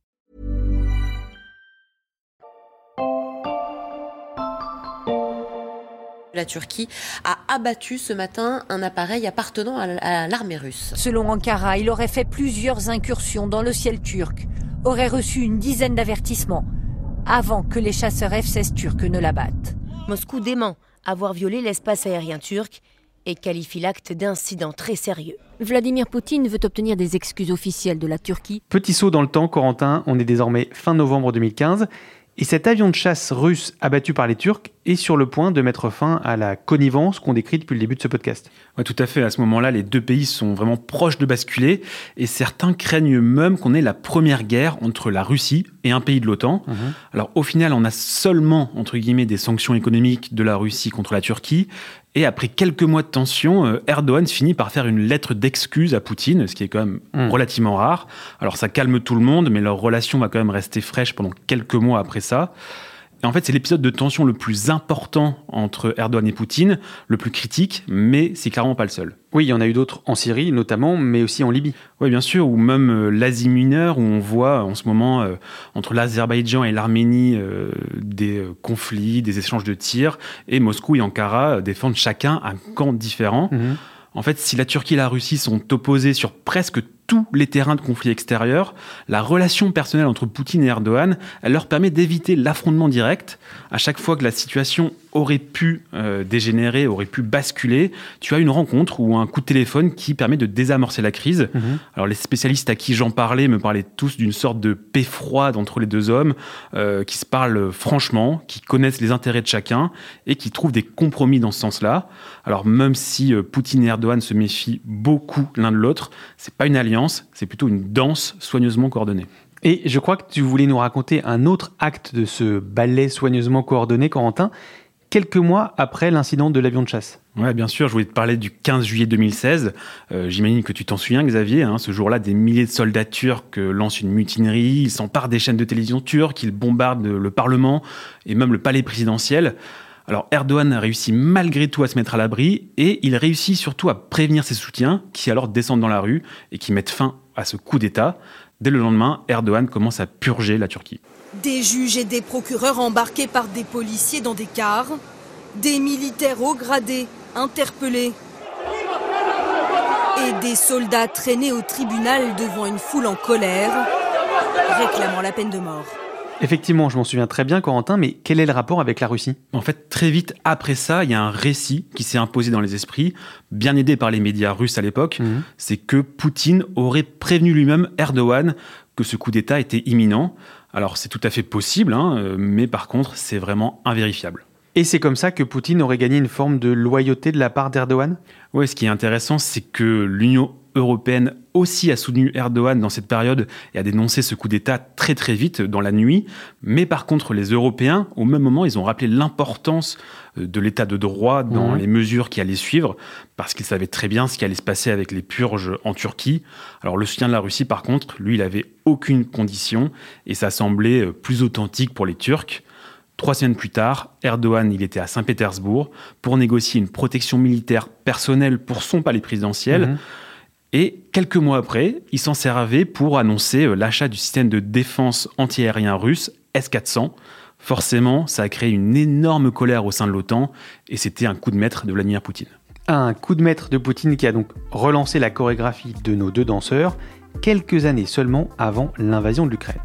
La 6.33 6.45
Turquie 6.45 6.87
a 7.25 7.37
abattu 7.53 7.97
ce 7.97 8.13
matin 8.13 8.63
un 8.69 8.81
appareil 8.81 9.27
appartenant 9.27 9.77
à 9.77 10.27
l'armée 10.27 10.57
russe. 10.57 10.93
Selon 10.95 11.29
Ankara, 11.29 11.77
il 11.77 11.89
aurait 11.89 12.07
fait 12.07 12.23
plusieurs 12.23 12.89
incursions 12.89 13.47
dans 13.47 13.61
le 13.61 13.73
ciel 13.73 14.01
turc, 14.01 14.47
aurait 14.85 15.09
reçu 15.09 15.41
une 15.41 15.59
dizaine 15.59 15.95
d'avertissements 15.95 16.65
avant 17.25 17.63
que 17.63 17.79
les 17.79 17.91
chasseurs 17.91 18.31
F-16 18.31 18.73
turcs 18.73 19.03
ne 19.03 19.19
l'abattent. 19.19 19.75
Moscou 20.07 20.39
dément 20.39 20.77
avoir 21.05 21.33
violé 21.33 21.61
l'espace 21.61 22.05
aérien 22.05 22.39
turc 22.39 22.81
et 23.25 23.35
qualifie 23.35 23.79
l'acte 23.79 24.13
d'incident 24.13 24.71
très 24.71 24.95
sérieux. 24.95 25.35
Vladimir 25.59 26.07
Poutine 26.07 26.47
veut 26.47 26.59
obtenir 26.63 26.95
des 26.95 27.15
excuses 27.15 27.51
officielles 27.51 27.99
de 27.99 28.07
la 28.07 28.17
Turquie. 28.17 28.63
Petit 28.69 28.93
saut 28.93 29.11
dans 29.11 29.21
le 29.21 29.27
temps, 29.27 29.47
Corentin, 29.47 30.03
on 30.07 30.17
est 30.17 30.25
désormais 30.25 30.69
fin 30.73 30.93
novembre 30.93 31.31
2015, 31.31 31.87
et 32.37 32.45
cet 32.45 32.65
avion 32.65 32.89
de 32.89 32.95
chasse 32.95 33.31
russe 33.31 33.75
abattu 33.81 34.13
par 34.13 34.25
les 34.25 34.35
Turcs 34.35 34.70
est 34.85 34.95
sur 34.95 35.15
le 35.17 35.27
point 35.27 35.51
de 35.51 35.61
mettre 35.61 35.89
fin 35.91 36.19
à 36.23 36.37
la 36.37 36.55
connivence 36.55 37.19
qu'on 37.19 37.33
décrit 37.33 37.59
depuis 37.59 37.75
le 37.75 37.79
début 37.79 37.95
de 37.95 38.01
ce 38.01 38.07
podcast. 38.07 38.49
Ouais, 38.77 38.83
tout 38.83 38.95
à 38.97 39.05
fait. 39.05 39.21
À 39.21 39.29
ce 39.29 39.39
moment-là, 39.41 39.69
les 39.71 39.83
deux 39.83 40.01
pays 40.01 40.25
sont 40.25 40.53
vraiment 40.53 40.77
proches 40.77 41.17
de 41.19 41.25
basculer 41.25 41.81
et 42.17 42.25
certains 42.25 42.73
craignent 42.73 43.19
même 43.19 43.57
qu'on 43.57 43.73
ait 43.73 43.81
la 43.81 43.93
première 43.93 44.43
guerre 44.43 44.77
entre 44.81 45.11
la 45.11 45.21
Russie 45.23 45.65
et 45.83 45.91
un 45.91 46.01
pays 46.01 46.19
de 46.19 46.25
l'OTAN. 46.25 46.63
Alors 47.13 47.29
au 47.35 47.43
final, 47.43 47.73
on 47.73 47.83
a 47.83 47.91
seulement, 47.91 48.71
entre 48.75 48.97
guillemets, 48.97 49.25
des 49.25 49.37
sanctions 49.37 49.75
économiques 49.75 50.33
de 50.33 50.43
la 50.43 50.55
Russie 50.55 50.89
contre 50.89 51.13
la 51.13 51.21
Turquie. 51.21 51.67
Et 52.15 52.25
après 52.25 52.47
quelques 52.49 52.83
mois 52.83 53.03
de 53.03 53.07
tension, 53.07 53.65
euh, 53.65 53.81
Erdogan 53.87 54.27
finit 54.27 54.53
par 54.53 54.69
faire 54.71 54.85
une 54.85 54.99
lettre 54.99 55.33
d'excuse 55.33 55.95
à 55.95 56.01
Poutine, 56.01 56.45
ce 56.47 56.55
qui 56.55 56.63
est 56.63 56.67
quand 56.67 56.79
même 56.79 56.99
Mm. 57.13 57.29
relativement 57.29 57.75
rare. 57.77 58.07
Alors 58.41 58.57
ça 58.57 58.67
calme 58.67 58.99
tout 58.99 59.15
le 59.15 59.21
monde, 59.21 59.49
mais 59.49 59.61
leur 59.61 59.77
relation 59.77 60.19
va 60.19 60.27
quand 60.27 60.39
même 60.39 60.49
rester 60.49 60.81
fraîche 60.81 61.13
pendant 61.13 61.29
quelques 61.47 61.75
mois 61.75 61.99
après 61.99 62.19
ça. 62.19 62.53
Et 63.23 63.27
en 63.27 63.31
fait, 63.31 63.45
c'est 63.45 63.53
l'épisode 63.53 63.81
de 63.81 63.89
tension 63.89 64.25
le 64.25 64.33
plus 64.33 64.69
important 64.69 65.37
entre 65.47 65.93
Erdogan 65.97 66.27
et 66.27 66.31
Poutine, 66.31 66.79
le 67.07 67.17
plus 67.17 67.29
critique, 67.31 67.83
mais 67.87 68.31
c'est 68.35 68.49
clairement 68.49 68.73
pas 68.73 68.83
le 68.83 68.89
seul. 68.89 69.15
Oui, 69.33 69.45
il 69.45 69.47
y 69.47 69.53
en 69.53 69.61
a 69.61 69.67
eu 69.67 69.73
d'autres 69.73 70.01
en 70.07 70.15
Syrie 70.15 70.51
notamment, 70.51 70.97
mais 70.97 71.21
aussi 71.21 71.43
en 71.43 71.51
Libye. 71.51 71.73
Oui, 71.99 72.09
bien 72.09 72.19
sûr, 72.19 72.47
ou 72.47 72.57
même 72.57 72.89
euh, 72.89 73.09
l'Asie 73.09 73.47
mineure, 73.47 73.97
où 73.97 74.01
on 74.01 74.19
voit 74.19 74.63
en 74.63 74.75
ce 74.75 74.87
moment 74.87 75.21
euh, 75.21 75.35
entre 75.75 75.93
l'Azerbaïdjan 75.93 76.63
et 76.63 76.71
l'Arménie 76.71 77.35
euh, 77.35 77.71
des 77.95 78.43
conflits, 78.61 79.21
des 79.21 79.37
échanges 79.37 79.63
de 79.63 79.73
tirs, 79.73 80.17
et 80.47 80.59
Moscou 80.59 80.95
et 80.95 81.01
Ankara 81.01 81.61
défendent 81.61 81.95
chacun 81.95 82.41
un 82.43 82.55
camp 82.73 82.91
différent. 82.91 83.49
Mhm. 83.51 83.77
En 84.13 84.23
fait, 84.23 84.39
si 84.39 84.57
la 84.57 84.65
Turquie 84.65 84.95
et 84.95 84.97
la 84.97 85.07
Russie 85.07 85.37
sont 85.37 85.73
opposées 85.73 86.13
sur 86.13 86.33
presque 86.33 86.81
tous 87.11 87.25
les 87.33 87.47
terrains 87.47 87.75
de 87.75 87.81
conflit 87.81 88.09
extérieurs, 88.09 88.73
la 89.09 89.21
relation 89.21 89.73
personnelle 89.73 90.07
entre 90.07 90.25
Poutine 90.25 90.63
et 90.63 90.67
Erdogan, 90.67 91.17
elle 91.41 91.51
leur 91.51 91.67
permet 91.67 91.89
d'éviter 91.89 92.37
l'affrontement 92.37 92.87
direct. 92.87 93.37
À 93.69 93.77
chaque 93.77 93.99
fois 93.99 94.15
que 94.15 94.23
la 94.23 94.31
situation 94.31 94.93
aurait 95.11 95.39
pu 95.39 95.83
euh, 95.93 96.23
dégénérer, 96.23 96.87
aurait 96.87 97.05
pu 97.05 97.21
basculer, 97.21 97.91
tu 98.19 98.33
as 98.33 98.39
une 98.39 98.49
rencontre 98.49 98.99
ou 98.99 99.17
un 99.17 99.27
coup 99.27 99.41
de 99.41 99.45
téléphone 99.45 99.93
qui 99.93 100.13
permet 100.13 100.37
de 100.37 100.45
désamorcer 100.45 101.01
la 101.01 101.11
crise. 101.11 101.49
Mhm. 101.53 101.79
Alors 101.95 102.07
les 102.07 102.15
spécialistes 102.15 102.69
à 102.69 102.75
qui 102.75 102.93
j'en 102.93 103.11
parlais 103.11 103.47
me 103.47 103.59
parlaient 103.59 103.85
tous 103.95 104.17
d'une 104.17 104.31
sorte 104.31 104.59
de 104.59 104.73
paix 104.73 105.03
froide 105.03 105.57
entre 105.57 105.79
les 105.79 105.85
deux 105.85 106.09
hommes, 106.09 106.33
euh, 106.73 107.03
qui 107.03 107.17
se 107.17 107.25
parlent 107.25 107.71
franchement, 107.71 108.41
qui 108.47 108.61
connaissent 108.61 109.01
les 109.01 109.11
intérêts 109.11 109.41
de 109.41 109.47
chacun 109.47 109.91
et 110.27 110.35
qui 110.35 110.51
trouvent 110.51 110.71
des 110.71 110.83
compromis 110.83 111.39
dans 111.39 111.51
ce 111.51 111.59
sens-là. 111.59 112.07
Alors 112.45 112.65
même 112.65 112.95
si 112.95 113.33
euh, 113.33 113.43
Poutine 113.43 113.83
et 113.83 113.87
Erdogan 113.87 114.21
se 114.21 114.33
méfient 114.33 114.81
beaucoup 114.85 115.47
l'un 115.55 115.71
de 115.71 115.77
l'autre, 115.77 116.11
c'est 116.37 116.53
pas 116.53 116.65
une 116.65 116.75
alliance, 116.75 117.27
c'est 117.33 117.45
plutôt 117.45 117.67
une 117.67 117.91
danse 117.91 118.35
soigneusement 118.39 118.89
coordonnée. 118.89 119.27
Et 119.63 119.81
je 119.85 119.99
crois 119.99 120.17
que 120.17 120.23
tu 120.29 120.41
voulais 120.41 120.65
nous 120.65 120.77
raconter 120.77 121.23
un 121.23 121.45
autre 121.45 121.71
acte 121.77 122.15
de 122.15 122.25
ce 122.25 122.59
ballet 122.59 123.09
soigneusement 123.09 123.61
coordonné, 123.61 124.09
Corentin, 124.09 124.49
quelques 125.11 125.37
mois 125.37 125.75
après 125.77 126.09
l'incident 126.09 126.49
de 126.49 126.59
l'avion 126.59 126.81
de 126.81 126.87
chasse. 126.87 127.21
Ouais, 127.37 127.53
bien 127.53 127.67
sûr, 127.67 127.87
je 127.87 127.91
voulais 127.93 128.05
te 128.05 128.13
parler 128.13 128.37
du 128.37 128.49
15 128.49 128.83
juillet 128.83 129.05
2016. 129.05 129.73
Euh, 130.11 130.29
J'imagine 130.29 130.63
que 130.63 130.73
tu 130.73 130.85
t'en 130.85 130.97
souviens, 130.97 131.23
Xavier. 131.23 131.61
hein. 131.63 131.77
ce 131.77 131.91
jour-là, 131.91 132.17
des 132.17 132.33
milliers 132.33 132.65
de 132.65 132.71
soldats 132.71 133.05
turcs 133.05 133.43
euh, 133.57 133.71
lancent 133.71 134.01
une 134.01 134.09
mutinerie, 134.09 134.81
ils 134.83 134.89
s'emparent 134.89 135.29
des 135.29 135.37
chaînes 135.37 135.57
de 135.57 135.63
télévision 135.65 136.01
turques, 136.01 136.41
ils 136.41 136.51
bombardent 136.51 137.05
le 137.05 137.31
Parlement 137.31 137.83
et 138.25 138.33
même 138.33 138.51
le 138.51 138.57
palais 138.59 138.81
présidentiel. 138.81 139.55
Alors 140.07 140.27
Erdogan 140.31 140.73
réussit 140.73 141.13
malgré 141.13 141.67
tout 141.67 141.83
à 141.83 141.87
se 141.87 141.95
mettre 141.97 142.15
à 142.15 142.17
l'abri 142.17 142.69
et 142.77 143.05
il 143.05 143.15
réussit 143.15 143.55
surtout 143.55 143.89
à 143.89 144.09
prévenir 144.09 144.43
ses 144.43 144.55
soutiens 144.55 145.03
qui 145.13 145.29
alors 145.29 145.47
descendent 145.47 145.81
dans 145.81 145.87
la 145.87 146.01
rue 146.01 146.23
et 146.51 146.57
qui 146.57 146.73
mettent 146.73 146.89
fin 146.89 147.15
à 147.35 147.45
ce 147.45 147.55
coup 147.55 147.79
d'État. 147.79 148.17
Dès 148.61 148.71
le 148.71 148.79
lendemain, 148.79 149.23
Erdogan 149.27 149.67
commence 149.67 149.99
à 149.99 150.07
purger 150.07 150.57
la 150.57 150.67
Turquie. 150.67 150.99
Des 151.35 151.63
juges 151.63 151.95
et 151.95 152.03
des 152.03 152.21
procureurs 152.21 152.79
embarqués 152.79 153.27
par 153.27 153.47
des 153.47 153.63
policiers 153.63 154.19
dans 154.19 154.33
des 154.33 154.45
cars. 154.45 154.87
Des 155.55 155.79
militaires 155.79 156.41
haut 156.41 156.55
gradés 156.55 157.07
interpellés. 157.35 158.11
Et 160.27 160.41
des 160.41 160.55
soldats 160.55 161.07
traînés 161.07 161.53
au 161.53 161.61
tribunal 161.61 162.35
devant 162.35 162.65
une 162.65 162.77
foule 162.77 163.07
en 163.07 163.15
colère, 163.15 163.71
réclamant 164.77 165.21
la 165.21 165.31
peine 165.31 165.49
de 165.49 165.57
mort. 165.57 165.85
Effectivement, 166.41 166.89
je 166.89 166.97
m'en 166.97 167.03
souviens 167.03 167.27
très 167.27 167.43
bien, 167.43 167.61
Corentin, 167.61 167.97
mais 167.97 168.13
quel 168.23 168.39
est 168.39 168.45
le 168.47 168.51
rapport 168.51 168.81
avec 168.81 168.99
la 168.99 169.07
Russie? 169.07 169.35
En 169.53 169.61
fait, 169.61 169.89
très 169.89 170.09
vite 170.09 170.33
après 170.43 170.73
ça, 170.73 171.03
il 171.03 171.11
y 171.11 171.13
a 171.13 171.21
un 171.21 171.29
récit 171.29 171.85
qui 171.95 172.03
s'est 172.03 172.17
imposé 172.17 172.49
dans 172.49 172.61
les 172.61 172.73
esprits, 172.73 173.13
bien 173.51 173.75
aidé 173.75 173.95
par 173.95 174.09
les 174.09 174.19
médias 174.19 174.51
russes 174.51 174.77
à 174.79 174.81
l'époque. 174.81 175.19
Mhm. 175.19 175.43
C'est 175.57 175.77
que 175.77 175.97
Poutine 175.97 176.65
aurait 176.75 177.03
prévenu 177.03 177.53
lui-même 177.53 177.89
Erdogan 177.99 178.55
que 178.95 179.03
ce 179.03 179.17
coup 179.17 179.29
d'État 179.29 179.59
était 179.59 179.83
imminent. 179.85 180.35
Alors 180.73 180.97
c'est 180.97 181.09
tout 181.09 181.19
à 181.23 181.29
fait 181.29 181.43
possible, 181.43 181.93
hein, 181.93 182.17
euh, 182.17 182.35
mais 182.37 182.67
par 182.67 182.87
contre, 182.87 183.15
c'est 183.15 183.37
vraiment 183.37 183.81
invérifiable. 183.85 184.45
Et 184.75 184.85
c'est 184.85 185.01
comme 185.01 185.17
ça 185.17 185.31
que 185.31 185.43
Poutine 185.43 185.81
aurait 185.81 185.97
gagné 185.97 186.17
une 186.17 186.29
forme 186.29 186.57
de 186.57 186.69
loyauté 186.69 187.33
de 187.33 187.37
la 187.37 187.49
part 187.49 187.71
d'Erdogan? 187.71 188.17
Ouais, 188.53 188.67
ce 188.67 188.75
qui 188.75 188.85
est 188.85 188.89
intéressant, 188.89 189.37
c'est 189.37 189.61
que 189.61 190.03
l'Union 190.03 190.55
européenne 190.75 191.33
aussi 191.53 191.91
a 191.91 191.97
soutenu 191.97 192.31
Erdogan 192.33 192.79
dans 192.79 192.89
cette 192.89 193.07
période 193.07 193.47
et 193.73 193.79
a 193.79 193.83
dénoncé 193.83 194.21
ce 194.21 194.35
coup 194.35 194.47
d'État 194.47 194.77
très 194.77 195.15
très 195.15 195.33
vite 195.33 195.61
dans 195.61 195.81
la 195.81 195.91
nuit. 195.91 196.25
Mais 196.61 196.85
par 196.85 197.05
contre, 197.05 197.33
les 197.33 197.51
Européens, 197.51 198.07
au 198.15 198.25
même 198.25 198.41
moment, 198.41 198.65
ils 198.65 198.79
ont 198.79 198.83
rappelé 198.83 199.07
l'importance 199.07 199.97
euh, 200.37 200.47
de 200.47 200.59
l'état 200.59 200.85
de 200.85 200.97
droit 200.97 201.43
dans 201.43 201.75
les 201.75 201.87
mesures 201.87 202.29
qui 202.29 202.41
allaient 202.41 202.55
suivre, 202.55 202.95
parce 203.35 203.53
qu'ils 203.53 203.65
savaient 203.65 203.87
très 203.87 204.07
bien 204.07 204.27
ce 204.27 204.37
qui 204.37 204.45
allait 204.45 204.55
se 204.55 204.61
passer 204.61 204.91
avec 204.91 205.11
les 205.11 205.21
purges 205.21 205.71
en 205.83 205.93
Turquie. 205.93 206.43
Alors 206.81 206.97
le 206.97 207.05
soutien 207.05 207.27
de 207.27 207.33
la 207.33 207.39
Russie, 207.39 207.65
par 207.65 207.83
contre, 207.83 208.15
lui, 208.19 208.35
il 208.35 208.41
avait 208.41 208.65
aucune 208.85 209.25
condition 209.25 209.91
et 210.25 210.33
ça 210.33 210.51
semblait 210.51 211.01
euh, 211.01 211.11
plus 211.11 211.43
authentique 211.43 211.93
pour 211.93 212.05
les 212.05 212.15
Turcs. 212.15 212.63
Trois 213.17 213.35
semaines 213.35 213.55
plus 213.55 213.69
tard, 213.69 214.15
Erdogan, 214.23 214.71
il 214.71 214.81
était 214.81 214.99
à 214.99 215.05
Saint-Pétersbourg 215.05 215.91
pour 216.23 216.37
négocier 216.37 216.79
une 216.79 216.89
protection 216.89 217.37
militaire 217.37 217.87
personnelle 217.87 218.57
pour 218.57 218.81
son 218.81 219.03
palais 219.03 219.19
présidentiel. 219.19 219.81
Mhm. 219.81 219.97
Et 220.73 221.03
quelques 221.11 221.35
mois 221.35 221.57
après, 221.57 222.01
il 222.13 222.19
s'en 222.19 222.33
servait 222.33 222.85
pour 222.85 223.19
annoncer 223.19 223.65
euh, 223.65 223.73
l'achat 223.75 224.07
du 224.07 224.15
système 224.15 224.47
de 224.47 224.59
défense 224.59 225.27
antiaérien 225.37 225.95
russe 225.95 226.31
S-400. 226.53 227.11
Forcément, 227.59 228.25
ça 228.25 228.43
a 228.43 228.49
créé 228.49 228.69
une 228.69 228.95
énorme 228.95 229.51
colère 229.51 229.85
au 229.85 229.91
sein 229.91 230.07
de 230.07 230.11
l'OTAN 230.11 230.51
et 230.87 230.95
c'était 230.95 231.25
un 231.25 231.35
coup 231.35 231.51
de 231.51 231.57
maître 231.57 231.85
de 231.85 231.91
Vladimir 231.91 232.21
Poutine. 232.21 232.47
Un 232.87 233.13
coup 233.13 233.35
de 233.35 233.43
maître 233.43 233.69
de 233.69 233.77
Poutine 233.77 234.15
qui 234.15 234.25
a 234.25 234.31
donc 234.31 234.47
relancé 234.71 235.19
la 235.19 235.29
chorégraphie 235.29 235.93
de 236.03 236.15
nos 236.15 236.31
deux 236.31 236.45
danseurs 236.45 236.97
quelques 237.41 237.85
années 237.85 238.05
seulement 238.05 238.49
avant 238.57 238.93
l'invasion 238.97 239.45
de 239.45 239.51
l'Ukraine. 239.51 239.81